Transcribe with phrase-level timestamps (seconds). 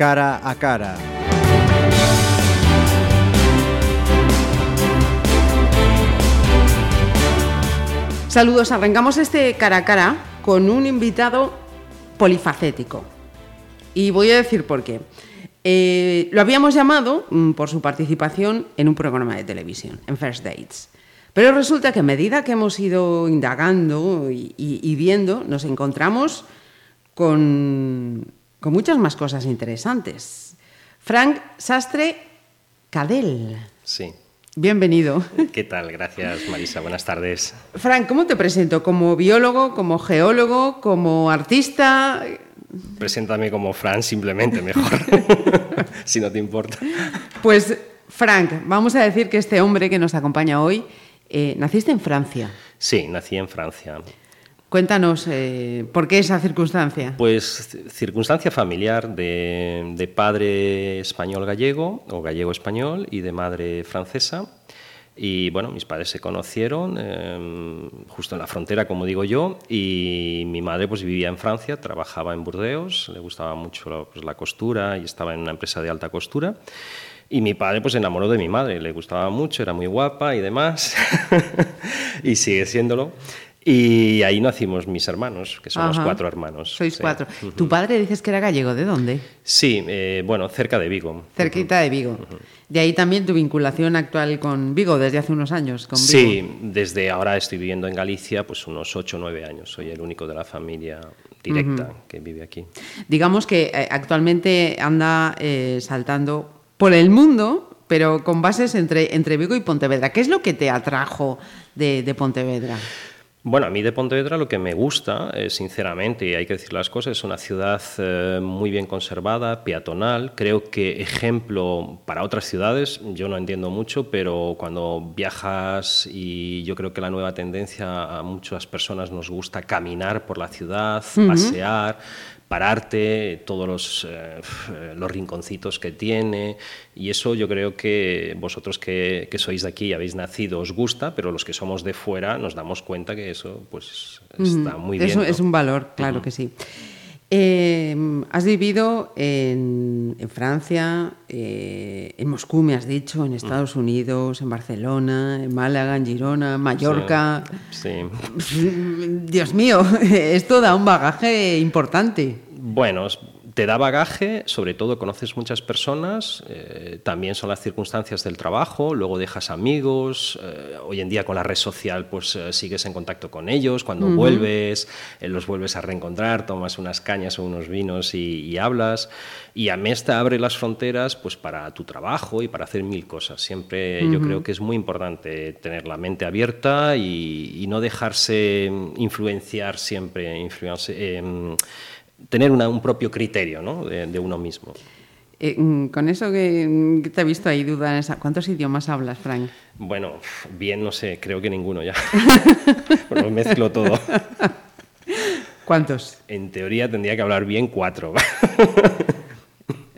[0.00, 0.96] cara a cara.
[8.28, 11.52] Saludos, arrancamos este cara a cara con un invitado
[12.16, 13.04] polifacético.
[13.92, 15.02] Y voy a decir por qué.
[15.64, 20.42] Eh, lo habíamos llamado mm, por su participación en un programa de televisión, en First
[20.42, 20.88] Dates.
[21.34, 26.46] Pero resulta que a medida que hemos ido indagando y, viendo, nos encontramos
[27.12, 30.54] con, con muchas más cosas interesantes.
[31.00, 32.16] Frank Sastre
[32.90, 34.12] Cadell, Sí.
[34.56, 35.24] bienvenido.
[35.52, 35.90] ¿Qué tal?
[35.92, 36.80] Gracias, Marisa.
[36.80, 37.54] Buenas tardes.
[37.74, 38.82] Frank, ¿cómo te presento?
[38.82, 42.24] ¿Como biólogo, como geólogo, como artista?
[42.98, 44.84] Preséntame como Fran, simplemente mejor,
[46.04, 46.78] si no te importa.
[47.42, 47.76] Pues,
[48.08, 50.84] Frank, vamos a decir que este hombre que nos acompaña hoy,
[51.28, 52.50] eh, naciste en Francia.
[52.78, 53.98] Sí, nací en Francia.
[54.70, 57.14] Cuéntanos, eh, ¿por qué esa circunstancia?
[57.18, 64.46] Pues circunstancia familiar de, padre español gallego o gallego español y de madre francesa.
[65.16, 70.44] Y bueno, mis padres se conocieron eh, justo en la frontera, como digo yo, y
[70.46, 74.98] mi madre pues vivía en Francia, trabajaba en Burdeos, le gustaba mucho pues, la costura
[74.98, 76.54] y estaba en una empresa de alta costura.
[77.28, 80.36] Y mi padre pues se enamoró de mi madre, le gustaba mucho, era muy guapa
[80.36, 80.96] y demás,
[82.22, 83.12] y sigue siéndolo.
[83.62, 86.04] Y ahí nacimos mis hermanos, que somos Ajá.
[86.04, 86.72] cuatro hermanos.
[86.72, 87.00] Sois sí.
[87.00, 87.26] cuatro.
[87.54, 89.20] Tu padre dices que era gallego, ¿de dónde?
[89.42, 91.24] Sí, eh, bueno, cerca de Vigo.
[91.36, 92.18] Cerquita de Vigo.
[92.70, 95.86] De ahí también tu vinculación actual con Vigo desde hace unos años.
[95.86, 96.08] Con Vigo.
[96.08, 99.70] Sí, desde ahora estoy viviendo en Galicia pues unos 8 o 9 años.
[99.70, 101.00] Soy el único de la familia
[101.42, 102.64] directa que vive aquí.
[103.08, 109.36] Digamos que eh, actualmente anda eh, saltando por el mundo, pero con bases entre, entre
[109.36, 110.14] Vigo y Pontevedra.
[110.14, 111.38] ¿Qué es lo que te atrajo
[111.74, 112.78] de, de Pontevedra?
[113.42, 116.74] Bueno, a mí de Pontevedra lo que me gusta, eh, sinceramente, y hay que decir
[116.74, 120.34] las cosas, es una ciudad eh, muy bien conservada, peatonal.
[120.34, 126.74] Creo que ejemplo para otras ciudades, yo no entiendo mucho, pero cuando viajas y yo
[126.74, 131.98] creo que la nueva tendencia a muchas personas nos gusta caminar por la ciudad, pasear,
[132.50, 134.40] pararte, todos los, eh,
[134.96, 136.56] los rinconcitos que tiene.
[136.96, 140.72] Y eso yo creo que vosotros que, que sois de aquí y habéis nacido os
[140.72, 144.98] gusta, pero los que somos de fuera nos damos cuenta que eso pues está muy
[144.98, 145.18] es, bien.
[145.18, 145.22] ¿no?
[145.22, 146.50] es un valor, claro que sí.
[147.32, 154.42] Eh, has vivido en, en Francia, eh, en Moscú, me has dicho, en Estados Unidos,
[154.42, 157.44] en Barcelona, en Málaga, en Girona, en Mallorca.
[157.70, 158.02] Sí.
[159.26, 162.36] Dios mío, esto da un bagaje importante.
[162.56, 163.06] Bueno,
[163.60, 168.94] te da bagaje, sobre todo conoces muchas personas, eh, también son las circunstancias del trabajo,
[168.94, 172.94] luego dejas amigos, eh, hoy en día con la red social pues eh, sigues en
[172.94, 174.88] contacto con ellos, cuando vuelves
[175.20, 179.10] los vuelves a reencontrar, tomas unas cañas o unos vinos y, y hablas,
[179.52, 183.06] y a mes te abre las fronteras pues para tu trabajo y para hacer mil
[183.06, 183.42] cosas.
[183.42, 188.72] Siempre yo creo que es muy importante tener la mente abierta y, y no dejarse
[188.96, 191.56] influenciar siempre, influenci- em,
[192.28, 193.84] tener una- un propio criterio ¿no?
[193.84, 194.74] de, de uno mismo.
[195.42, 198.46] Eh, mm, con eso que, mm, que te he visto ahí duda, en esa- ¿cuántos
[198.48, 199.48] idiomas hablas, Frank?
[199.78, 200.20] Bueno,
[200.58, 201.94] bien, no sé, creo que ninguno ya.
[203.08, 203.98] Pero mezclo todo.
[205.64, 206.18] ¿Cuántos?
[206.28, 208.12] En teoría tendría que hablar bien cuatro.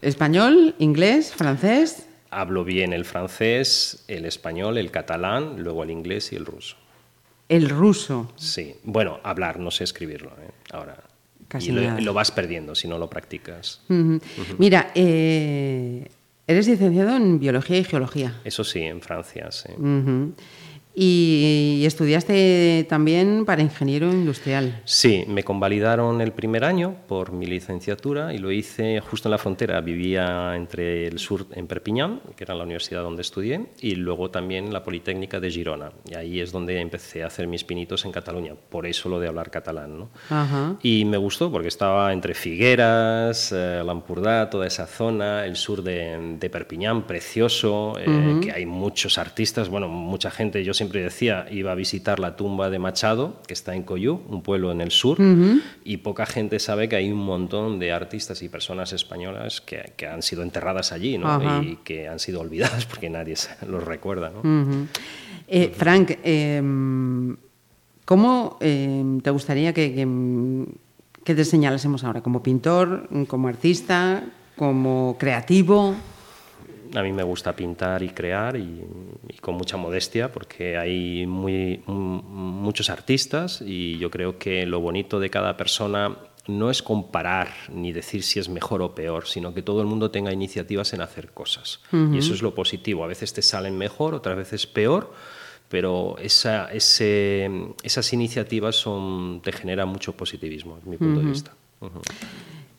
[0.00, 2.06] ¿Español, inglés, francés?
[2.30, 6.76] Hablo bien el francés, el español, el catalán, luego el inglés y el ruso.
[7.48, 8.32] El ruso.
[8.36, 10.30] Sí, bueno, hablar, no sé escribirlo.
[10.30, 10.50] ¿eh?
[10.72, 10.96] Ahora.
[11.52, 12.00] Casi y lo, nada.
[12.00, 13.82] lo vas perdiendo si no lo practicas.
[14.56, 16.08] Mira, eh,
[16.46, 18.40] eres licenciado en biología y geología.
[18.42, 19.68] Eso sí, en Francia, sí.
[20.94, 24.82] Y estudiaste también para ingeniero industrial.
[24.84, 29.38] Sí, me convalidaron el primer año por mi licenciatura y lo hice justo en la
[29.38, 29.80] frontera.
[29.80, 34.72] Vivía entre el sur, en Perpiñán, que era la universidad donde estudié, y luego también
[34.72, 35.92] la Politécnica de Girona.
[36.10, 38.54] Y ahí es donde empecé a hacer mis pinitos en Cataluña.
[38.54, 39.98] Por eso lo de hablar catalán.
[39.98, 40.10] ¿no?
[40.28, 40.76] Ajá.
[40.82, 46.36] Y me gustó porque estaba entre Figueras, eh, Lampurdá, toda esa zona, el sur de,
[46.38, 51.70] de Perpiñán, precioso, eh, que hay muchos artistas, bueno, mucha gente, yo siempre decía, iba
[51.70, 55.16] a visitar la tumba de Machado, que está en Coyú, un pueblo en el sur,
[55.84, 60.08] y poca gente sabe que hay un montón de artistas y personas españolas que, que
[60.08, 61.28] han sido enterradas allí, ¿no?
[61.62, 63.34] Y que han sido olvidadas porque nadie
[63.68, 64.40] los recuerda, ¿no?
[65.46, 67.36] Eh, Frank, em,
[68.04, 70.66] ¿cómo em, te gustaría que, que-
[71.22, 72.22] que te señalásemos ahora?
[72.22, 74.24] ¿Como pintor, como artista,
[74.56, 75.94] como creativo?
[76.94, 78.84] A mí me gusta pintar y crear y,
[79.28, 85.18] y con mucha modestia porque hay muy, muchos artistas y yo creo que lo bonito
[85.20, 86.16] de cada persona
[86.46, 90.10] no es comparar ni decir si es mejor o peor, sino que todo el mundo
[90.10, 91.80] tenga iniciativas en hacer cosas.
[91.92, 93.04] Y eso es lo positivo.
[93.04, 95.12] A veces te salen mejor, otras veces peor,
[95.68, 101.54] pero esa, esas iniciativas son, te generan mucho positivismo, desde mi punto de vista.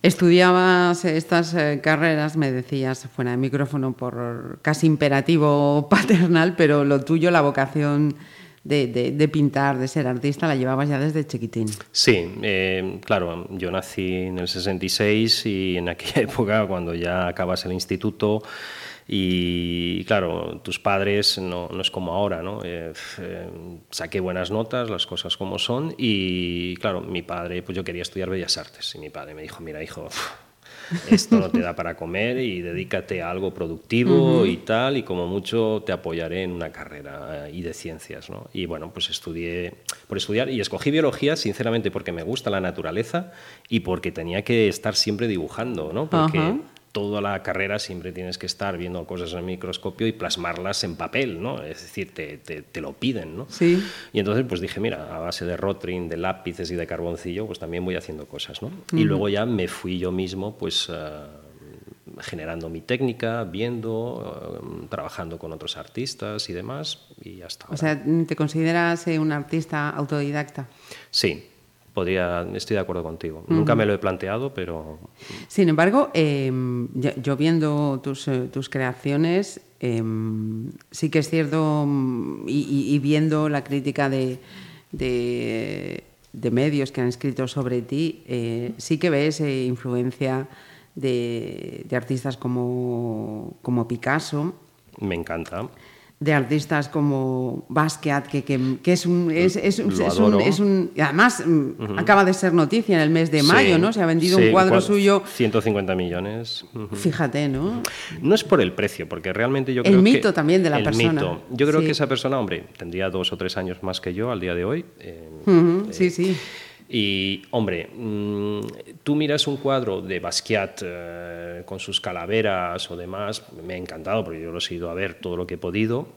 [0.03, 6.99] Estudiabas estas eh, carreras, me decías fuera de micrófono, por casi imperativo paternal, pero lo
[7.05, 8.13] tuyo, la vocación
[8.65, 11.67] de, pintar, de ser artista, la llevabas ya desde chiquitín.
[11.93, 17.63] Sí, eh, claro, yo nací en el 66 y en aquella época, cuando ya acabas
[17.63, 18.43] el instituto,
[19.07, 22.61] y claro, tus padres no, no es como ahora, ¿no?
[22.63, 23.49] Eh, eh,
[23.89, 28.29] saqué buenas notas, las cosas como son, y claro, mi padre, pues yo quería estudiar
[28.29, 30.07] Bellas Artes, y mi padre me dijo, mira, hijo,
[31.09, 35.27] esto no te da para comer y dedícate a algo productivo y tal, y como
[35.27, 38.49] mucho te apoyaré en una carrera eh, y de ciencias, ¿no?
[38.53, 39.75] Y bueno, pues estudié
[40.07, 43.31] por estudiar y escogí biología, sinceramente, porque me gusta la naturaleza
[43.69, 46.09] y porque tenía que estar siempre dibujando, ¿no?
[46.09, 46.59] Porque
[46.93, 50.95] toda la carrera siempre tienes que estar viendo cosas en el microscopio y plasmarlas en
[50.95, 51.61] papel, ¿no?
[51.63, 53.47] Es decir, te, te, lo piden, ¿no?
[53.49, 53.83] Sí.
[54.13, 57.57] Y entonces pues dije, mira, a base de rotring, de lápices y de carboncillo, pues
[57.57, 58.71] también voy haciendo cosas, ¿no?
[58.93, 60.89] Y luego ya me fui yo mismo, pues...
[60.89, 61.43] Eh,
[62.19, 68.03] generando mi técnica, viendo, eh, trabajando con otros artistas y demás, y hasta O sea,
[68.27, 70.67] ¿te consideras eh, un artista autodidacta?
[71.09, 71.49] Sí,
[71.93, 73.43] podría, estoy de acuerdo contigo.
[73.47, 74.99] Nunca me lo he planteado, pero...
[75.47, 82.45] Sin embargo, em, yo, viendo tus, eh, tus creaciones, em, sí que es cierto, mm,
[82.47, 84.39] y, viendo la crítica de,
[84.91, 90.47] de, medios que han escrito sobre ti, eh, sí que ves eh, influencia
[90.95, 94.53] de, de, artistas como, como Picasso.
[94.99, 95.69] Me encanta
[96.23, 102.33] de artistas como Basquiat, que, que, es, un, es, es, un, Además, mm, acaba de
[102.33, 103.91] ser noticia en el mes de mayo, ¿no?
[103.91, 105.23] Se ha vendido un cuadro suyo...
[105.25, 106.65] 150 millones.
[106.93, 107.83] Fíjate, ¿no?
[108.21, 109.97] No es por el precio, porque realmente yo creo que...
[109.97, 111.13] El mito también de la el persona.
[111.13, 111.43] Mito.
[111.51, 114.39] Yo creo que esa persona, hombre, tendría dos o tres años más que yo al
[114.39, 114.85] día de hoy.
[114.99, 115.29] Eh,
[115.91, 116.37] sí, sí.
[116.89, 118.61] Y, hombre, mm,
[119.03, 124.23] tú miras un cuadro de Basquiat eh, con sus calaveras o demás, me ha encantado
[124.23, 126.07] porque yo lo he ido a ver todo lo que he podido.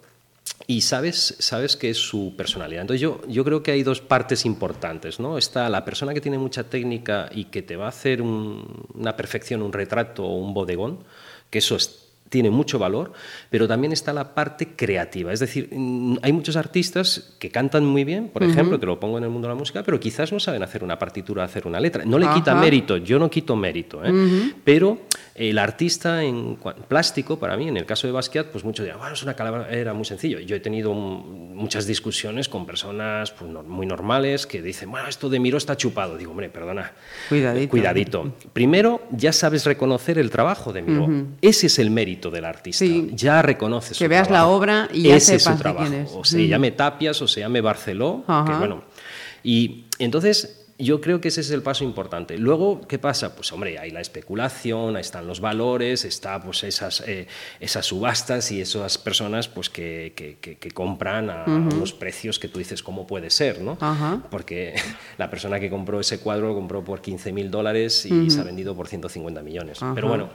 [0.66, 2.82] Y sabes, sabes que es su personalidad.
[2.82, 5.20] Entonces yo, yo creo que hay dos partes importantes.
[5.20, 5.38] ¿no?
[5.38, 9.62] Está la persona que tiene mucha técnica y que te va a hacer una perfección,
[9.62, 11.04] un retrato o un bodegón,
[11.50, 13.12] que eso es tiene mucho valor,
[13.50, 15.32] pero también está la parte creativa.
[15.32, 15.70] Es decir,
[16.22, 19.48] hay muchos artistas que cantan muy bien, por ejemplo, te lo pongo en el mundo
[19.48, 22.04] de la música, pero quizás no saben hacer una partitura, hacer una letra.
[22.04, 24.12] No le quita mérito, yo no quito mérito, ¿eh?
[24.64, 24.98] pero
[25.34, 26.56] el artista en
[26.88, 29.92] plástico, para mí, en el caso de Basquiat, pues muchos dirán, bueno, es una calavera
[29.92, 30.40] muy sencillo.
[30.40, 35.38] Yo he tenido muchas discusiones con personas pues, muy normales que dicen, bueno, esto de
[35.38, 36.16] Miro está chupado.
[36.16, 36.92] Digo, hombre, perdona.
[37.28, 37.70] Cuidadito.
[37.70, 38.34] Cuidadito.
[38.52, 41.26] Primero, ya sabes reconocer el trabajo de Miro.
[41.42, 42.84] Ese es el mérito del artista.
[43.12, 46.18] Ya reconoces Que veas la obra y ya Ese sepas es su trabajo.
[46.18, 48.24] O se llame Tapias o se llame Barceló.
[48.26, 48.82] Que, bueno,
[49.42, 52.36] y entonces yo creo que ese es el paso importante.
[52.38, 53.34] Luego, ¿qué pasa?
[53.34, 57.26] Pues hombre, hay la especulación, ahí están los valores, está pues esas, eh,
[57.60, 62.82] esas subastas y esas personas pues que, que, compran a unos precios que tú dices,
[62.82, 63.62] ¿cómo puede ser?
[63.62, 63.78] ¿no?
[64.30, 64.74] Porque
[65.18, 68.44] la persona que compró ese cuadro lo compró por 15 mil dólares y se ha
[68.44, 69.78] vendido por 150 millones.
[69.94, 70.28] Pero bueno,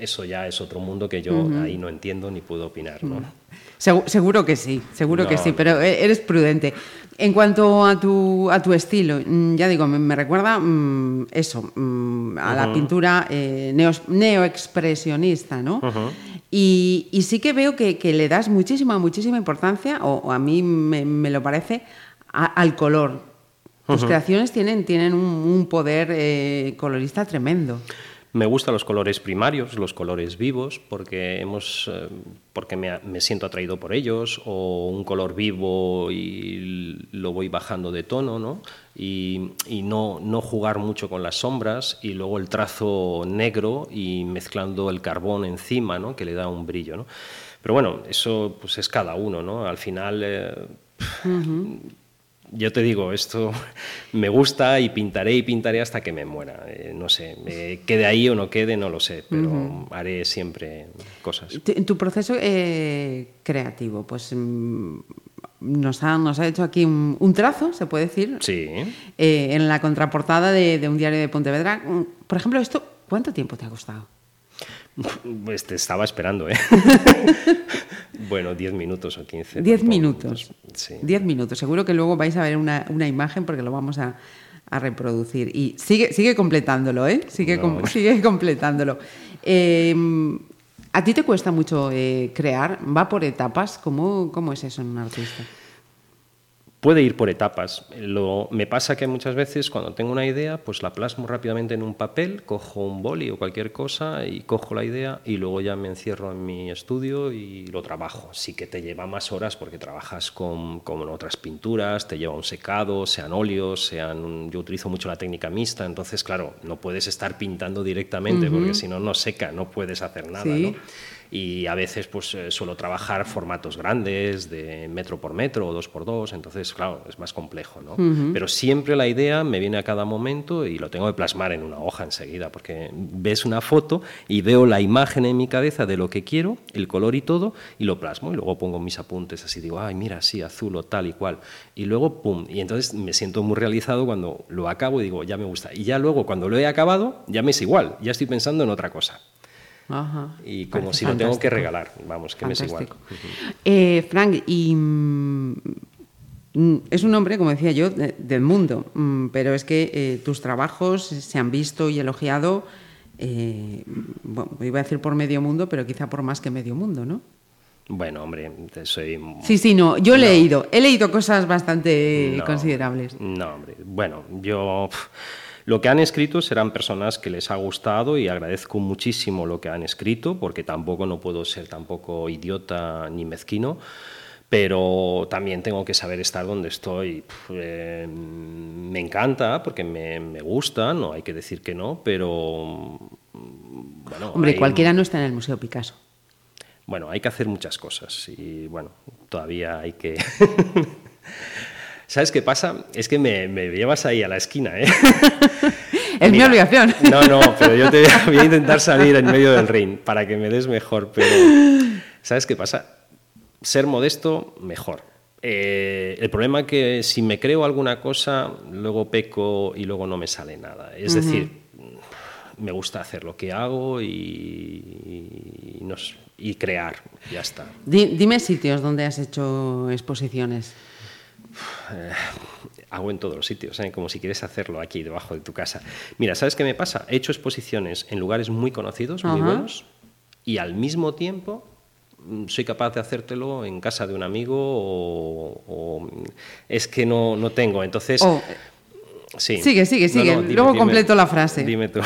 [0.00, 3.02] eso ya es otro mundo que yo ahí no entiendo ni puedo opinar.
[3.04, 3.22] ¿no?
[3.78, 6.74] Seguro, que sí, seguro que sí, pero e-, eres prudente.
[7.16, 12.38] En cuanto a tu, a tu estilo, mm, ya digo, me, recuerda mm, eso, mm,
[12.38, 13.74] a la pintura eh,
[14.08, 15.80] neoexpresionista, ¿no?
[16.50, 21.42] y, sí que veo que, le das muchísima, muchísima importancia, o, a mí me, lo
[21.42, 21.82] parece,
[22.32, 23.30] al color.
[23.86, 27.80] Tus creaciones tienen, tienen un, poder eh, colorista tremendo.
[28.32, 32.08] Me gustan los colores primarios, los colores vivos, porque, hemos, eh,
[32.52, 38.04] porque me, siento atraído por ellos, o un color vivo y lo voy bajando de
[38.04, 38.62] tono, ¿no?
[38.94, 39.50] Y,
[39.82, 45.00] no, no, jugar mucho con las sombras, y luego el trazo negro y mezclando el
[45.00, 46.14] carbón encima, ¿no?
[46.14, 47.06] Que le da un brillo, ¿no?
[47.62, 49.66] Pero bueno, eso pues es cada uno, ¿no?
[49.66, 50.22] Al final...
[50.24, 50.54] Eh,
[52.52, 53.52] yo te digo, esto
[54.12, 56.64] me gusta y pintaré y pintaré hasta que me muera.
[56.66, 60.88] Eh, no sé, me quede ahí o no quede, no lo sé, pero haré siempre
[61.22, 61.60] cosas.
[61.66, 65.00] En tu proceso eh, creativo, pues mm,
[65.60, 68.38] nos ha, nos ha hecho aquí un, trazo, se puede decir.
[68.40, 68.68] Sí.
[69.18, 71.82] Eh, en la contraportada de, de un diario de Pontevedra.
[71.84, 74.06] Mm, por ejemplo, esto, ¿cuánto tiempo te ha costado?
[75.44, 76.56] Pues te estaba esperando, ¿eh?
[78.28, 79.62] bueno, 10 minutos o 15.
[79.62, 80.52] 10 minutos.
[80.74, 80.94] Sí.
[81.02, 81.58] 10 minutos.
[81.58, 84.16] Seguro que luego vais a ver una, imagen porque lo vamos a,
[84.68, 85.54] a reproducir.
[85.54, 87.22] Y sigue, sigue completándolo, ¿eh?
[87.28, 88.98] Sigue, sigue completándolo.
[89.42, 90.38] Em,
[90.92, 92.78] ¿A ti te cuesta mucho eh, crear?
[92.84, 93.78] ¿Va por etapas?
[93.78, 95.44] ¿Cómo, ¿Cómo es eso en un artista?
[96.80, 97.84] Puede ir por etapas.
[97.98, 101.82] Lo, me pasa que muchas veces cuando tengo una idea, pues la plasmo rápidamente en
[101.82, 105.76] un papel, cojo un boli o cualquier cosa y cojo la idea y luego ya
[105.76, 108.30] me encierro en mi estudio y lo trabajo.
[108.32, 112.44] Sí que te lleva más horas porque trabajas con, con otras pinturas, te lleva un
[112.44, 114.50] secado, sean óleos, sean...
[114.50, 118.88] Yo utilizo mucho la técnica mixta, entonces claro, no puedes estar pintando directamente porque si
[118.88, 120.46] no, no seca, no puedes hacer nada.
[120.46, 120.74] ¿no?
[121.30, 125.88] Y a veces pues eh, suelo trabajar formatos grandes de metro por metro o dos
[125.88, 127.96] por dos, entonces claro, es más complejo, ¿no?
[128.32, 131.62] Pero siempre la idea me viene a cada momento y lo tengo que plasmar en
[131.62, 135.96] una hoja enseguida, porque ves una foto y veo la imagen en mi cabeza de
[135.96, 139.44] lo que quiero, el color y todo, y lo plasmo y luego pongo mis apuntes
[139.44, 141.38] así, digo, ay, mira, sí, azul o tal y cual,
[141.74, 145.36] y luego, pum, y entonces me siento muy realizado cuando lo acabo y digo, ya
[145.36, 148.26] me gusta, y ya luego cuando lo he acabado, ya me es igual, ya estoy
[148.26, 149.20] pensando en otra cosa.
[150.44, 152.88] Y como si lo tengo que regalar, vamos, que me es igual.
[153.64, 155.54] Eh, Frank, y mm,
[156.90, 161.04] es un hombre, como decía yo, del mundo, mm, pero es que eh, tus trabajos
[161.04, 162.66] se han visto y elogiado,
[163.18, 163.84] eh,
[164.22, 167.20] bueno, iba a decir por medio mundo, pero quizá por más que medio mundo, ¿no?
[167.88, 168.50] Bueno, hombre,
[168.84, 169.20] soy...
[169.42, 173.20] Sí, sí, no, yo he leído, he leído cosas bastante considerables.
[173.20, 174.88] No, hombre, bueno, yo...
[175.70, 179.68] Lo que han escrito serán personas que les ha gustado y agradezco muchísimo lo que
[179.68, 183.78] han escrito, porque tampoco no puedo ser tampoco idiota ni mezquino,
[184.48, 187.22] pero también tengo que saber estar donde estoy.
[187.50, 192.98] Eh, me encanta porque me, gusta, no hay que decir que no, pero...
[193.32, 195.94] Bueno, Hombre, cualquiera no está en el Museo Picasso.
[196.84, 198.90] Bueno, hay que hacer muchas cosas y bueno,
[199.28, 200.16] todavía hay que...
[202.10, 202.86] ¿Sabes qué pasa?
[202.92, 204.84] Es que me, llevas ahí a la esquina, ¿eh?
[206.20, 206.92] es mi obligación.
[207.08, 210.36] No, no, pero yo te voy a intentar salir en medio del ring para que
[210.36, 211.12] me des mejor.
[211.14, 211.28] Pero,
[212.20, 212.96] ¿sabes qué pasa?
[213.62, 215.04] Ser modesto, mejor.
[215.40, 220.16] Eh, el problema es que si me creo alguna cosa, luego peco y luego no
[220.16, 220.96] me sale nada.
[220.96, 221.48] Es decir,
[222.58, 225.78] me gusta hacer lo que hago y,
[226.38, 226.96] y crear,
[227.30, 227.66] ya está.
[227.86, 230.74] Dime sitios donde has hecho exposiciones.
[231.92, 232.12] Eh,
[232.90, 233.92] hago en todos los sitios, ¿eh?
[233.92, 235.82] como si quieres hacerlo aquí debajo de tu casa.
[236.18, 237.06] Mira, ¿sabes qué me pasa?
[237.08, 239.84] He hecho exposiciones en lugares muy conocidos, muy buenos,
[240.44, 241.66] y al mismo tiempo
[242.18, 246.08] mm, soy capaz de hacértelo en casa de un amigo o,
[246.68, 247.82] es que no, no tengo.
[247.84, 248.42] Entonces, oh,
[249.36, 249.62] sí.
[249.62, 250.36] Sigue, sigue, sigue.
[250.36, 251.64] Luego completo la frase.
[251.64, 252.00] Dime tú.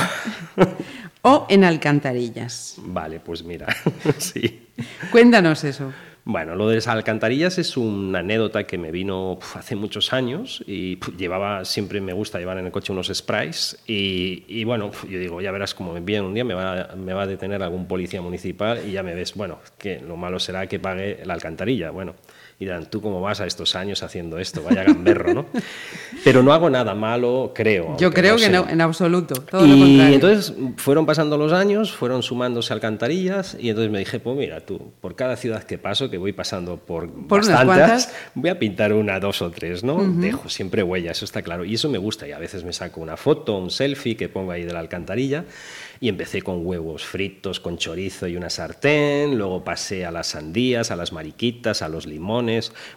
[1.23, 2.77] o en alcantarillas.
[2.79, 3.67] Vale, pues mira,
[4.19, 4.69] sí.
[5.11, 5.93] Cuéntanos eso.
[6.27, 10.99] Bueno, lo de las alcantarillas es una anécdota que me vino hace muchos años y
[11.19, 15.53] llevaba, siempre me gusta llevar en el coche unos sprays y, bueno, yo digo, ya
[15.53, 18.81] verás como me envían un día, me va, me va a detener algún policía municipal
[18.89, 21.91] y ya me ves, bueno, que lo malo será que pague la alcantarilla.
[21.91, 22.15] Bueno,
[22.59, 24.63] y dirán, ¿tú cómo vas a estos años haciendo esto?
[24.63, 25.47] Vaya gamberro, ¿no?
[26.25, 27.97] Pero no hago nada malo, creo.
[27.99, 32.23] Yo creo que no, en absoluto, todo y lo entonces fueron pasando los años, fueron
[32.23, 36.19] sumándose alcantarillas y entonces me dije, pues mira, tú, por cada ciudad que paso, que
[36.19, 40.03] voy pasando por, ¿Por bastantes, voy a pintar una, dos o tres, ¿no?
[40.03, 41.65] Dejo siempre huellas, eso está claro.
[41.65, 44.53] Y eso me gusta y a veces me saco una foto, un selfie que pongo
[44.53, 45.45] ahí de la alcantarilla
[46.01, 50.91] y empecé con huevos fritos, con chorizo y una sartén, luego pasé a las sandías,
[50.91, 52.44] a las mariquitas, a los limones,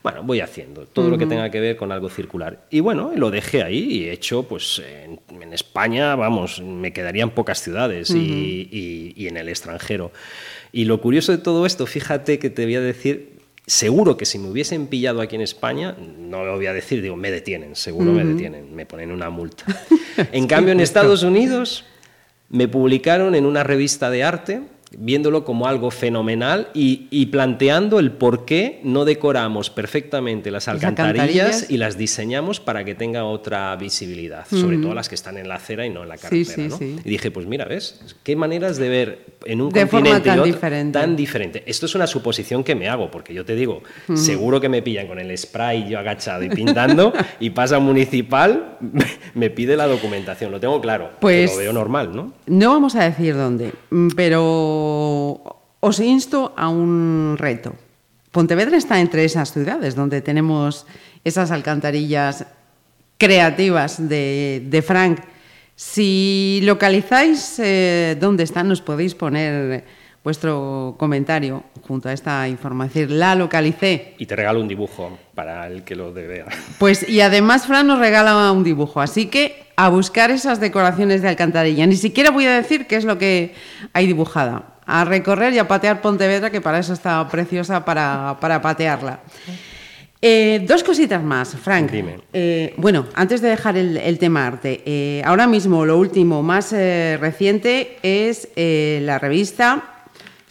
[0.03, 2.65] bueno, voy haciendo todo lo que tenga que ver con algo circular.
[2.69, 5.19] Y bueno, lo dejé ahí y he hecho, pues en,
[5.53, 10.11] España, vamos, me quedarían pocas ciudades y, y en el extranjero.
[10.71, 13.37] Y lo curioso de todo esto, fíjate que te voy a decir,
[13.67, 17.17] seguro que si me hubiesen pillado aquí en España, no lo voy a decir, digo,
[17.17, 19.65] me detienen, seguro me detienen, me ponen una multa.
[20.31, 21.83] en cambio, en Estados Unidos
[22.49, 24.61] me publicaron en una revista de arte
[24.95, 31.77] viéndolo como algo fenomenal y, planteando el por qué no decoramos perfectamente las alcantarillas, y
[31.77, 35.85] las diseñamos para que tenga otra visibilidad, sobre todo las que están en la acera
[35.85, 36.69] y no en la carretera.
[36.79, 37.99] Y dije, pues mira, ¿ves?
[38.23, 40.99] ¿Qué maneras de ver en un continente tan, diferente.
[40.99, 41.63] tan diferente?
[41.65, 45.07] Esto es una suposición que me hago, porque yo te digo, seguro que me pillan
[45.07, 48.77] con el spray yo agachado y pintando y pasa un municipal,
[49.33, 52.33] me pide la documentación, lo tengo claro, pues, lo veo normal, ¿no?
[52.45, 53.73] No vamos a decir dónde,
[54.15, 54.76] pero
[55.79, 57.75] os insto a un reto.
[58.31, 60.85] Pontevedra está entre esas ciudades donde tenemos
[61.23, 62.45] esas alcantarillas
[63.17, 65.19] creativas de, de Frank.
[65.75, 69.85] Si localizáis eh, dónde están, nos podéis poner
[70.27, 71.63] vuestro comentario.
[71.87, 73.17] junto a esta información.
[73.17, 74.15] La localicé.
[74.17, 76.47] Y te regalo un dibujo para el que lo vea.
[76.79, 81.29] Pues y además Fran nos regala un dibujo, así que a buscar esas decoraciones de
[81.29, 81.87] alcantarilla.
[81.87, 83.53] Ni siquiera voy a decir qué es lo que
[83.93, 84.75] hay dibujada.
[84.85, 89.21] A recorrer y a patear Pontevedra, que para eso está preciosa para, para patearla.
[90.21, 91.89] Eh, dos cositas más, Frank.
[91.89, 92.19] Dime.
[92.33, 97.97] Eh, bueno, antes de dejar el, tema arte, eh, ahora mismo lo último más reciente
[98.03, 99.96] es la revista,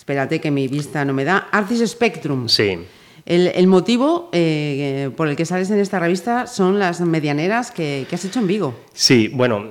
[0.07, 2.49] espérate que mi vista no me da, Artist Spectrum.
[2.49, 2.79] Sí.
[3.25, 8.25] El, motivo eh, por el que sales en esta revista son las medianeras que, has
[8.25, 8.75] hecho en Vigo.
[8.93, 9.65] Sí, bueno,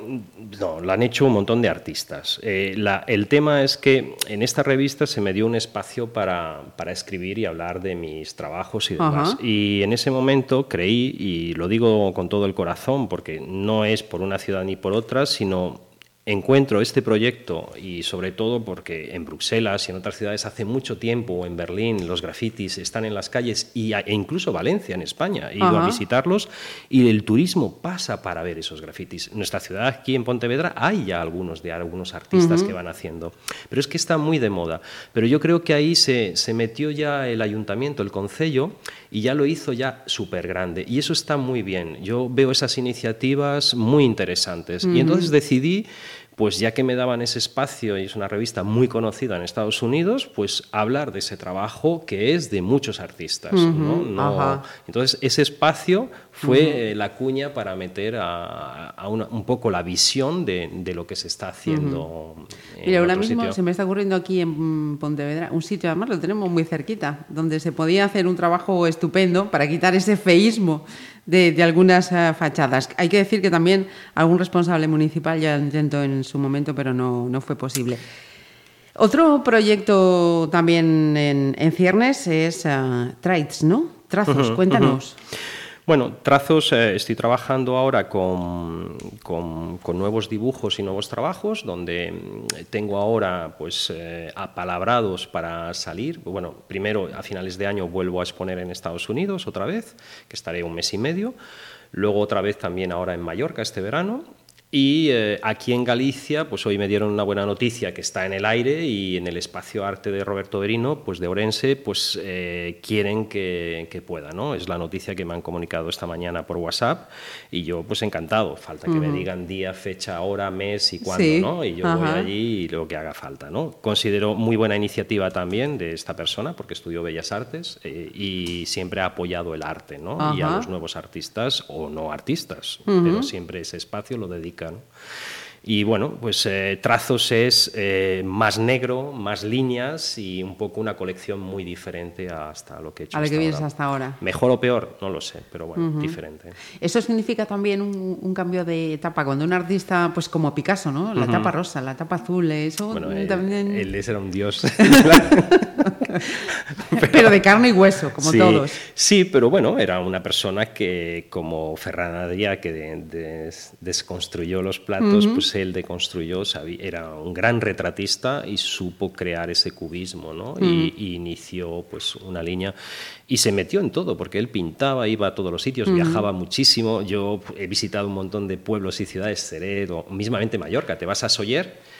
[0.59, 2.37] no, lo han hecho un montón de artistas.
[2.43, 2.75] Eh,
[3.07, 7.45] el tema es que en esta revista se me dio un espacio para, escribir y
[7.45, 9.37] hablar de mis trabajos y demás.
[9.41, 14.03] Y en ese momento creí, y lo digo con todo el corazón, porque no es
[14.03, 15.79] por una ciudad ni por otra, sino
[16.25, 20.97] encuentro este proyecto y sobre todo porque en Bruselas y en otras ciudades hace mucho
[20.97, 25.51] tiempo, en Berlín, los grafitis están en las calles y, e incluso Valencia, en España,
[25.51, 26.49] he ido a visitarlos
[26.89, 29.27] y el turismo pasa para ver esos grafitis.
[29.27, 33.31] En nuestra ciudad, aquí en Pontevedra, hay ya algunos de algunos artistas que van haciendo,
[33.69, 34.81] pero es que está muy de moda.
[35.13, 38.71] Pero yo creo que ahí se, se metió ya el ayuntamiento, el concello,
[39.15, 40.83] y ya lo hizo ya súper grande.
[40.85, 42.03] Y eso está muy bien.
[42.03, 44.83] Yo veo esas iniciativas muy interesantes.
[44.83, 45.85] Y entonces decidí
[46.35, 49.81] pues ya que me daban ese espacio y es una revista muy conocida en Estados
[49.81, 53.53] Unidos, pues hablar de ese trabajo que es de muchos artistas.
[54.87, 61.07] entonces ese espacio fue la cuña para meter a, un poco la visión de, lo
[61.07, 62.35] que se está haciendo.
[62.85, 66.49] Mira, ahora mismo se me está ocurriendo aquí en Pontevedra un sitio, además lo tenemos
[66.49, 70.85] muy cerquita, donde se podía hacer un trabajo estupendo para quitar ese feísmo
[71.25, 72.89] de, algunas eh, fachadas.
[72.97, 77.27] Hay que decir que también algún responsable municipal ya intentó en su momento, pero no,
[77.29, 77.97] no fue posible.
[78.97, 83.87] Otro proyecto también en, ciernes es uh, ¿no?
[84.07, 85.17] Trazos, cuéntanos.
[85.87, 88.97] Bueno, trazos, eh, estoy trabajando ahora con,
[89.93, 96.17] nuevos dibujos y nuevos trabajos, donde mm, tengo ahora pues eh, apalabrados para salir.
[96.21, 99.95] Bueno, primero a finales de año vuelvo a exponer en Estados Unidos otra vez,
[100.27, 101.35] que estaré un mes y medio.
[101.91, 104.23] Luego otra vez también ahora en Mallorca este verano
[104.77, 108.33] y eh, aquí en Galicia, pues hoy me dieron una buena noticia que está en
[108.33, 112.81] el aire y en el espacio arte de Roberto Berino, pues de Orense, pues eh,
[112.85, 114.53] quieren que, que, pueda, ¿no?
[114.53, 117.09] Es la noticia que me han comunicado esta mañana por WhatsApp
[117.51, 118.57] y yo pues encantado.
[118.57, 121.63] Falta que me digan día, fecha, hora, mes y cuándo, ¿no?
[121.63, 123.71] Y yo voy allí y lo que haga falta, ¿no?
[123.79, 128.99] Considero muy buena iniciativa también de esta persona porque estudió Bellas Artes eh, y siempre
[128.99, 130.35] ha apoyado el arte, ¿no?
[130.35, 134.64] Y a los nuevos artistas o no artistas, pero siempre ese espacio lo dedica
[135.67, 140.95] y bueno, pues eh, Trazos es eh, más negro, más líneas y un poco una
[140.95, 143.17] colección muy diferente hasta lo que he hecho.
[143.17, 144.15] A lo que vienes hasta ahora.
[144.21, 146.51] Mejor o peor, no lo sé, pero bueno, diferente.
[146.79, 149.25] Eso significa también un, cambio de etapa.
[149.25, 151.15] Cuando un artista, pues como Picasso, ¿no?
[151.15, 153.75] La etapa rosa, la etapa azul, eso bueno, también.
[153.75, 154.61] Él, era un dios.
[157.11, 158.71] pero, de carne y hueso, como todos.
[158.93, 165.55] Sí, pero bueno, era una persona que, como Ferran Adrià, que desconstruyó los platos, pues
[165.55, 166.43] él deconstruyó,
[166.79, 170.55] era un gran retratista y supo crear ese cubismo, ¿no?
[170.59, 172.73] y, inició pues una línea
[173.27, 177.01] y se metió en todo, porque él pintaba, iba a todos los sitios, viajaba muchísimo.
[177.01, 181.29] Yo he visitado un montón de pueblos y ciudades, Ceredo, mismamente Mallorca, te vas a
[181.29, 181.94] Soller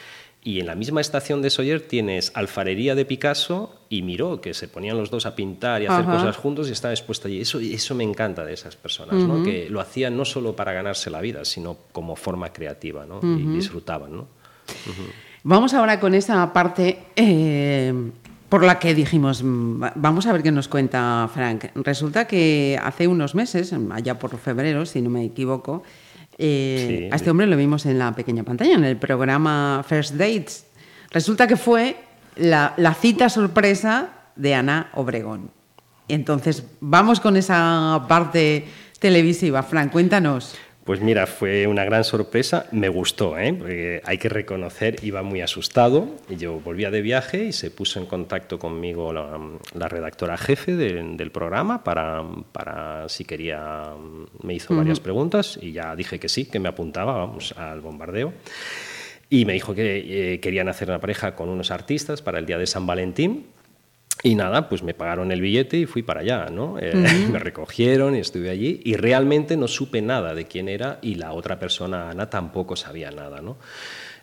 [0.46, 4.68] y en la misma estación de Soller tienes alfarería de Picasso y Miró, que se
[4.68, 7.42] ponían los dos a pintar y a hacer cosas juntos y estaba expuesto allí.
[7.42, 9.44] Eso, eso me encanta de esas personas, ¿no?
[9.44, 13.22] que lo hacían no solo para ganarse la vida, sino como forma creativa ¿no?
[13.24, 14.16] y disfrutaban.
[14.16, 14.28] ¿no?
[15.42, 17.92] Vamos ahora con esa parte eh,
[18.48, 21.72] por la que dijimos, mm, vamos a ver qué nos cuenta Frank.
[21.74, 25.82] Resulta que hace unos meses, allá por febrero, si no me equivoco,
[26.38, 30.66] eh, a este hombre lo vimos en la pequeña pantalla, en el programa First Dates.
[31.12, 31.98] Resulta que fue
[32.36, 35.52] la, cita sorpresa de Ana Obregón.
[36.08, 38.68] Entonces, vamos con esa parte
[39.00, 39.64] televisiva.
[39.64, 40.56] Fran, cuéntanos.
[40.86, 43.52] Pues mira, fue una gran sorpresa, me gustó, ¿eh?
[43.54, 48.00] porque hay que reconocer, iba muy asustado, y yo volvía de viaje y se puso
[48.00, 53.96] en contacto conmigo la, redactora jefe del programa para, para, si quería,
[54.44, 58.32] me hizo varias preguntas y ya dije que sí, que me apuntaba, vamos, al bombardeo.
[59.28, 62.60] Y me dijo que eh, querían hacer una pareja con unos artistas para el día
[62.60, 63.48] de San Valentín
[64.24, 66.78] y nada, pues me pagaron el billete y fui para allá, ¿no?
[66.80, 66.94] Eh,
[67.32, 71.34] me recogieron y estuve allí y realmente no supe nada de quién era y la
[71.34, 73.58] otra persona, Ana, tampoco sabía nada, ¿no?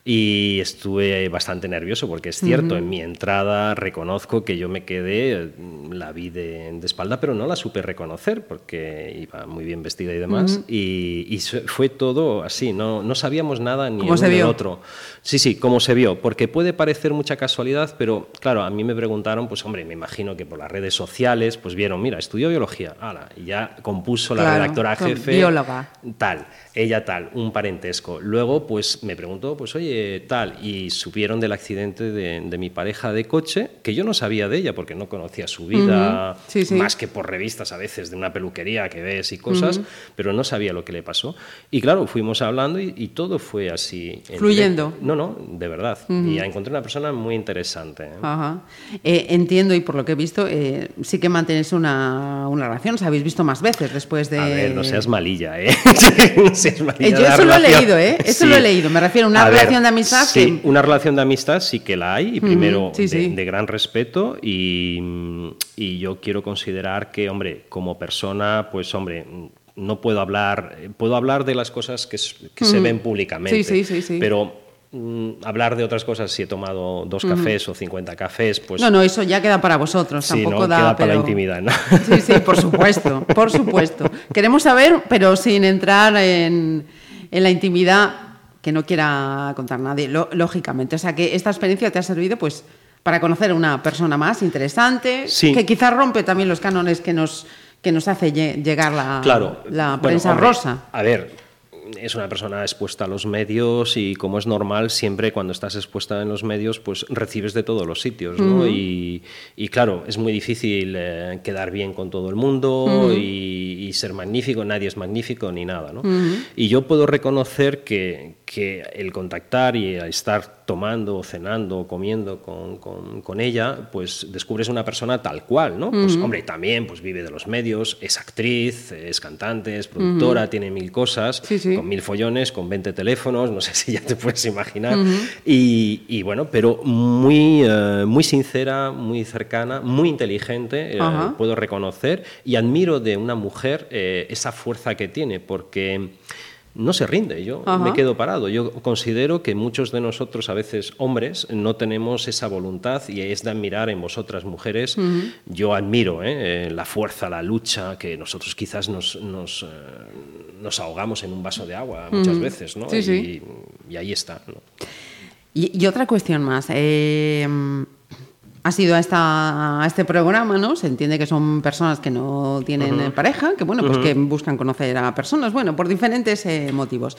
[0.05, 5.53] Y estuve bastante nervioso porque es cierto, en mi entrada reconozco que yo me quedé,
[5.93, 10.19] la vi de, espalda, pero no la supe reconocer porque iba muy bien vestida y
[10.19, 10.63] demás.
[10.67, 14.81] y, fue todo así, no, no sabíamos nada ni uno ni otro.
[15.23, 18.97] Sí, sí, como se vio, porque puede parecer mucha casualidad, pero claro, a mí me
[18.97, 22.97] preguntaron, pues hombre, me imagino que por las redes sociales, pues vieron, mira, estudió biología,
[23.01, 25.37] ala, y ya compuso la redactora jefe.
[25.37, 25.91] Bióloga.
[26.19, 28.21] Tal, ella tal, un parentesco.
[28.21, 33.27] Luego, pues me preguntó, pues oye, tal, y supieron del accidente de, mi pareja de
[33.27, 36.37] coche, que yo no sabía de ella porque no conocía su vida,
[36.71, 39.81] más que por revistas a veces de una peluquería que ves y cosas,
[40.17, 41.35] pero no sabía lo que le pasó.
[41.71, 44.23] Y claro, fuimos hablando y, todo fue así.
[44.39, 44.95] Fluyendo.
[45.03, 45.99] No, no, de verdad.
[46.09, 48.05] Y encontré una persona muy interesante.
[48.05, 48.57] ¿eh?
[49.05, 52.95] Eh, entiendo y por lo que he visto, eh, sí que mantienes una, una relación.
[52.95, 54.39] Os habéis visto más veces después de.
[54.39, 55.69] A ver, no seas malilla, ¿eh?
[56.85, 58.19] malilla Yo eso lo he leído, ¿eh?
[58.25, 58.91] Eso lo he leído.
[58.91, 60.25] Me refiero a una relación de amistad.
[60.25, 62.37] Sí, una relación de amistad sí que la hay.
[62.37, 64.37] Y primero, de, gran respeto.
[64.41, 64.99] Y,
[65.77, 69.25] y yo quiero considerar que, hombre, como persona, pues, hombre
[69.75, 72.19] no puedo hablar, puedo hablar de las cosas que,
[72.55, 74.62] que se ven públicamente, sí, sí, sí, pero
[75.45, 78.81] hablar de otras cosas, si he tomado dos cafés o 50 cafés, pues...
[78.81, 80.77] No, no, eso ya queda para vosotros, tampoco da...
[80.77, 81.73] Queda para la intimidad, ¿no?
[82.07, 84.11] Sí, sí, por supuesto, por supuesto.
[84.35, 86.87] Queremos saber, pero sin entrar en,
[87.31, 88.15] en la intimidad
[88.61, 90.97] que no quiera contar nadie, lógicamente.
[90.97, 92.65] O sea, que esta experiencia te ha servido, pues,
[93.03, 97.47] para conocer a una persona más interesante, que quizás rompe también los cánones que nos
[97.83, 100.85] que nos hace llegar la, la prensa rosa.
[100.93, 101.35] A ver,
[102.01, 106.21] es una persona expuesta a los medios y como es normal, siempre cuando estás expuesta
[106.23, 108.67] en los medios, pues recibes de todos los sitios, ¿no?
[108.67, 109.23] y,
[109.71, 114.89] claro, es muy difícil eh, quedar bien con todo el mundo y, ser magnífico, nadie
[114.89, 116.03] es magnífico ni nada, ¿no?
[116.57, 123.41] Y yo puedo reconocer que, que el contactar y estar tomando, cenando, comiendo con, con,
[123.41, 125.91] ella, pues descubres una persona tal cual, ¿no?
[125.91, 130.71] Pues hombre, también pues vive de los medios, es actriz, es cantante, es productora, tiene
[130.71, 131.43] mil cosas,
[131.75, 134.99] con mil follones, con 20 teléfonos, no sé si ya te puedes imaginar.
[135.47, 141.01] y, y, bueno, pero muy, eh, muy sincera, muy cercana, muy inteligente, eh,
[141.39, 146.11] puedo reconocer, y admiro de una mujer eh, esa fuerza que tiene, porque
[146.75, 148.49] no se rinde, yo me quedo parado.
[148.49, 153.43] Yo considero que muchos de nosotros, a veces hombres, no tenemos esa voluntad y es
[153.43, 154.97] de admirar en vosotras mujeres.
[155.47, 156.71] Yo admiro ¿eh?
[156.71, 161.75] la fuerza, la lucha, que nosotros quizás nos, nos, eh, ahogamos en un vaso de
[161.75, 162.87] agua muchas veces, ¿no?
[162.91, 163.43] y,
[163.97, 164.41] ahí está.
[165.53, 166.67] Y, otra cuestión más.
[166.71, 167.47] Eh,
[168.65, 170.77] ha sido a, esta, a este programa, ¿no?
[170.77, 174.97] Se entiende que son personas que no tienen pareja, que bueno, pues que buscan conocer
[174.97, 177.17] a personas, bueno, por diferentes eh, motivos.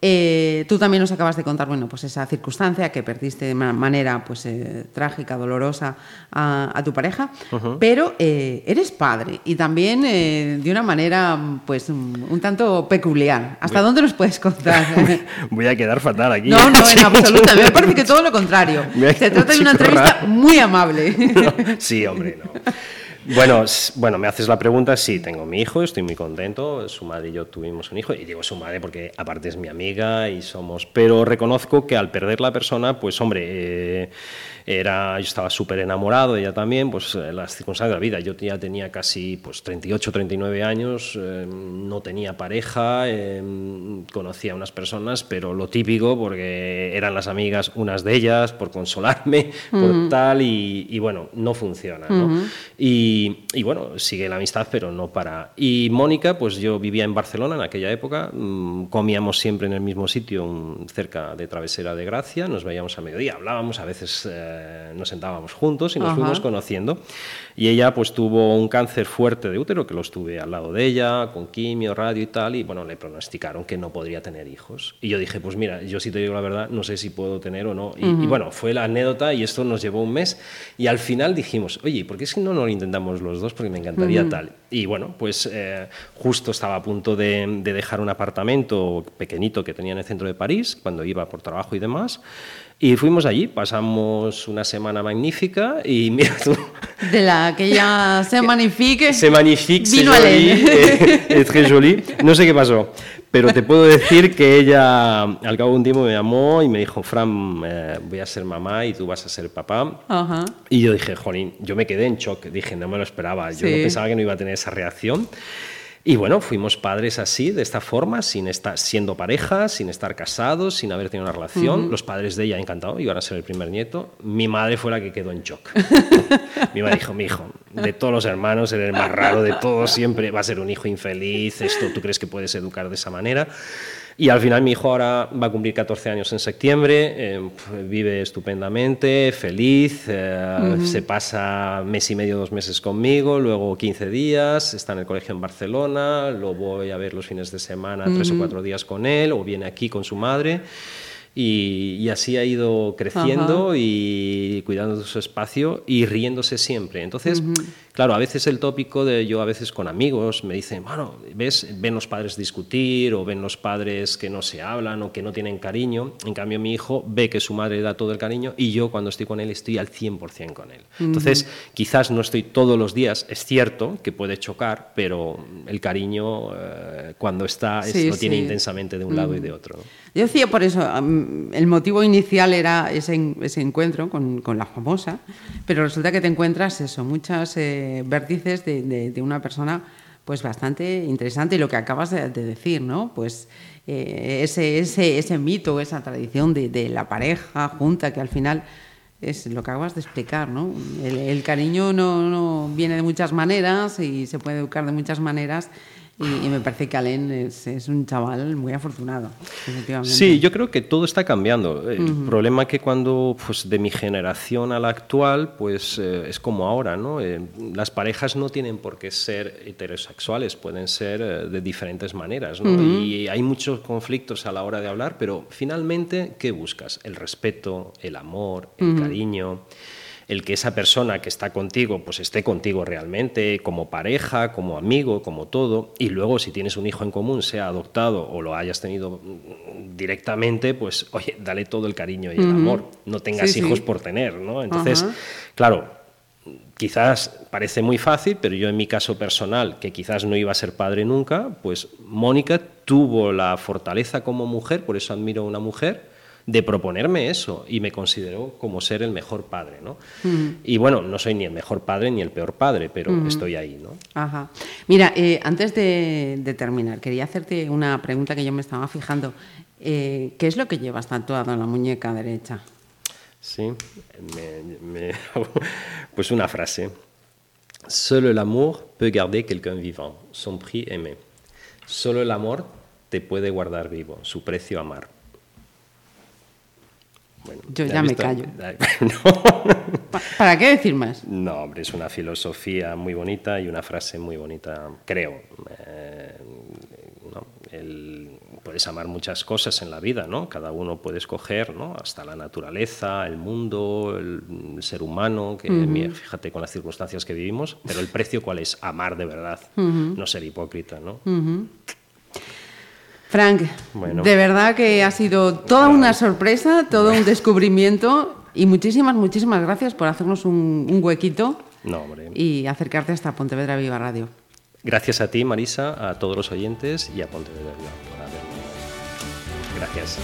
[0.00, 4.24] Eh, tú también nos acabas de contar, bueno, pues esa circunstancia que perdiste de manera,
[4.24, 5.96] pues, eh, trágica, dolorosa
[6.32, 7.30] a, tu pareja,
[7.78, 13.56] pero eres padre y también de una manera, pues, un, tanto peculiar.
[13.60, 14.84] ¿Hasta dónde nos puedes contar?
[15.50, 16.48] Voy a quedar fatal aquí.
[16.48, 17.54] No, no, en absoluto.
[17.56, 18.84] Me parece que todo lo contrario.
[19.16, 20.58] Se trata de una entrevista muy
[21.78, 22.50] sí, hombre, no.
[23.24, 27.28] Bueno, bueno, me haces la pregunta, sí, tengo mi hijo, estoy muy contento, su madre
[27.28, 30.42] y yo tuvimos un hijo, y digo su madre porque aparte es mi amiga y
[30.42, 34.10] somos, pero reconozco que al perder la persona, pues hombre, eh,
[34.66, 38.20] era, yo estaba súper enamorado, ella también, pues eh, las circunstancias de la vida.
[38.20, 43.42] Yo ya tenía casi pues, 38, 39 años, eh, no tenía pareja, eh,
[44.12, 48.70] conocía a unas personas, pero lo típico, porque eran las amigas, unas de ellas, por
[48.70, 52.06] consolarme, por tal, y, bueno, no funciona.
[52.08, 52.42] ¿no?
[52.78, 55.52] y, y, bueno, sigue la amistad, pero no para.
[55.56, 59.80] Y Mónica, pues yo vivía en Barcelona en aquella época, mm, comíamos siempre en el
[59.80, 64.51] mismo sitio, cerca de Travesera de Gracia, nos veíamos a mediodía, hablábamos a veces eh,
[64.94, 66.98] nos sentábamos juntos y nos fuimos conociendo.
[67.56, 70.84] Y ella pues tuvo un cáncer fuerte de útero, que lo estuve al lado de
[70.84, 74.96] ella, con quimio, radio y tal, y bueno, le pronosticaron que no podría tener hijos.
[75.00, 77.40] Y yo dije, pues mira, yo si te digo la verdad, no sé si puedo
[77.40, 77.92] tener o no.
[77.96, 80.40] Y, bueno, fue la anécdota y esto nos llevó un mes.
[80.78, 83.52] Y al final dijimos, oye, ¿por qué es que no, lo intentamos los dos?
[83.52, 84.52] Porque me encantaría tal.
[84.70, 89.74] Y bueno, pues eh, justo estaba a punto de, de dejar un apartamento pequeñito que
[89.74, 92.20] tenía en el centro de París, cuando iba por trabajo y demás.
[92.84, 96.52] Y fuimos allí, pasamos una semana magnífica y mira tú.
[97.12, 99.12] De la que ya se magnifique.
[99.12, 102.02] Se magnifique, vino c'est es très joli.
[102.24, 102.92] No sé qué pasó,
[103.30, 106.80] pero te puedo decir que ella al cabo de un tiempo me llamó y me
[106.80, 110.00] dijo, Fran, eh, voy a ser mamá y tú vas a ser papá.
[110.68, 113.68] Y yo dije, jolín, yo me quedé en shock, dije, no me lo esperaba, yo
[113.68, 115.28] no pensaba que no iba a tener esa reacción.
[116.04, 120.74] Y bueno, fuimos padres así, de esta forma, sin estar siendo pareja, sin estar casados,
[120.74, 121.92] sin haber tenido una relación.
[121.92, 124.12] Los padres de ella encantados, iban a ser el primer nieto.
[124.20, 125.70] Mi madre fue la que quedó en shock.
[126.74, 129.92] Mi madre dijo, mi hijo, de todos los hermanos, eres el más raro de todos,
[129.92, 133.10] siempre va a ser un hijo infeliz, esto, ¿tú crees que puedes educar de esa
[133.10, 133.46] manera?
[134.16, 137.40] Y al final mi hijo ahora va a cumplir 14 años en septiembre, eh,
[137.88, 144.74] vive estupendamente, feliz, eh, se pasa mes y medio, dos meses conmigo, luego 15 días,
[144.74, 148.30] está en el colegio en Barcelona, lo voy a ver los fines de semana, tres
[148.30, 150.60] o cuatro días con él, o viene aquí con su madre.
[151.34, 157.02] Y, así ha ido creciendo y cuidando de su espacio y riéndose siempre.
[157.02, 157.42] Entonces,
[157.92, 161.66] claro, a veces el tópico de yo a veces con amigos me dicen, bueno, ¿ves?
[161.80, 165.32] Ven los padres discutir o ven los padres que no se hablan o que no
[165.32, 166.14] tienen cariño.
[166.26, 169.10] En cambio, mi hijo ve que su madre da todo el cariño y yo cuando
[169.10, 170.82] estoy con él estoy al 100% con él.
[170.98, 176.54] Entonces, quizás no estoy todos los días, es cierto que puede chocar, pero el cariño
[176.54, 179.78] eh, cuando está lo tiene intensamente de un lado y de otro.
[180.14, 180.82] Yo decía por eso,
[181.52, 185.20] el motivo inicial era ese, ese encuentro con, con, la famosa,
[185.66, 189.84] pero resulta que te encuentras eso, muchas eh, vértices de, de, una persona
[190.24, 193.12] pues bastante interesante y lo que acabas de, decir, ¿no?
[193.14, 193.48] Pues
[193.86, 198.62] eh, ese, ese, ese mito, esa tradición de, la pareja junta que al final
[199.20, 200.72] es lo que acabas de explicar, ¿no?
[201.02, 205.20] El, el cariño no, no, viene de muchas maneras y se puede educar de muchas
[205.20, 205.70] maneras
[206.18, 209.30] y, me parece que Alain es, es, un chaval muy afortunado,
[210.04, 211.90] Sí, yo creo que todo está cambiando.
[211.90, 216.38] El problema es que cuando, pues de mi generación a la actual, pues eh, es
[216.38, 217.20] como ahora, ¿no?
[217.20, 217.40] Eh,
[217.74, 222.82] las parejas no tienen por qué ser heterosexuales, pueden ser eh, de diferentes maneras, ¿no?
[222.82, 227.00] Y hay muchos conflictos a la hora de hablar, pero finalmente, ¿qué buscas?
[227.04, 229.62] El respeto, el amor, el cariño
[230.28, 235.22] el que esa persona que está contigo, pues esté contigo realmente, como pareja, como amigo,
[235.22, 238.80] como todo, y luego si tienes un hijo en común, sea adoptado o lo hayas
[238.80, 239.20] tenido
[239.94, 244.34] directamente, pues oye, dale todo el cariño y el amor, no tengas hijos por tener,
[244.34, 244.62] ¿no?
[244.62, 245.04] Entonces,
[245.54, 246.02] claro,
[246.76, 250.54] quizás parece muy fácil, pero yo en mi caso personal, que quizás no iba a
[250.54, 255.58] ser padre nunca, pues Mónica tuvo la fortaleza como mujer, por eso admiro a una
[255.58, 256.11] mujer,
[256.46, 259.96] de proponerme eso y me considero como ser el mejor padre, ¿no?
[260.64, 263.78] Y bueno, no soy ni el mejor padre ni el peor padre, pero estoy ahí,
[263.80, 263.96] ¿no?
[264.14, 264.50] Ajá.
[264.88, 269.32] Mira, eh, antes de, terminar, quería hacerte una pregunta que yo me estaba fijando.
[269.80, 272.60] Eh, ¿Qué es lo que llevas tatuado en la muñeca derecha?
[273.40, 273.72] Sí,
[276.14, 276.90] pues una frase.
[277.88, 281.16] Solo el amor peut garder quelqu'un vivant, son prix aimé.
[281.84, 282.64] Solo el amor
[283.08, 285.08] te puede guardar vivo, su precio amar.
[287.74, 288.44] Yo ya, me callo.
[290.38, 291.24] ¿Para qué decir más?
[291.26, 295.42] No, hombre, es una filosofía muy bonita y una frase muy bonita, creo.
[295.86, 296.36] Eh,
[298.62, 300.48] puedes amar muchas cosas en la vida, ¿no?
[300.48, 301.94] Cada uno puede escoger, ¿no?
[302.00, 305.68] Hasta la naturaleza, el mundo, el, ser humano, que
[306.12, 310.26] fíjate con las circunstancias que vivimos, pero el precio cuál es, amar de verdad, no
[310.26, 311.20] ser hipócrita, ¿no?
[313.32, 313.62] Frank,
[313.94, 319.94] de verdad que ha sido toda una sorpresa, todo un descubrimiento y muchísimas, muchísimas gracias
[319.94, 321.56] por hacernos un, huequito
[322.34, 324.28] y acercarte hasta Pontevedra Viva Radio.
[324.82, 329.78] Gracias a ti, Marisa, a todos los oyentes y a Pontevedra Viva por.
[329.78, 330.18] Gracias.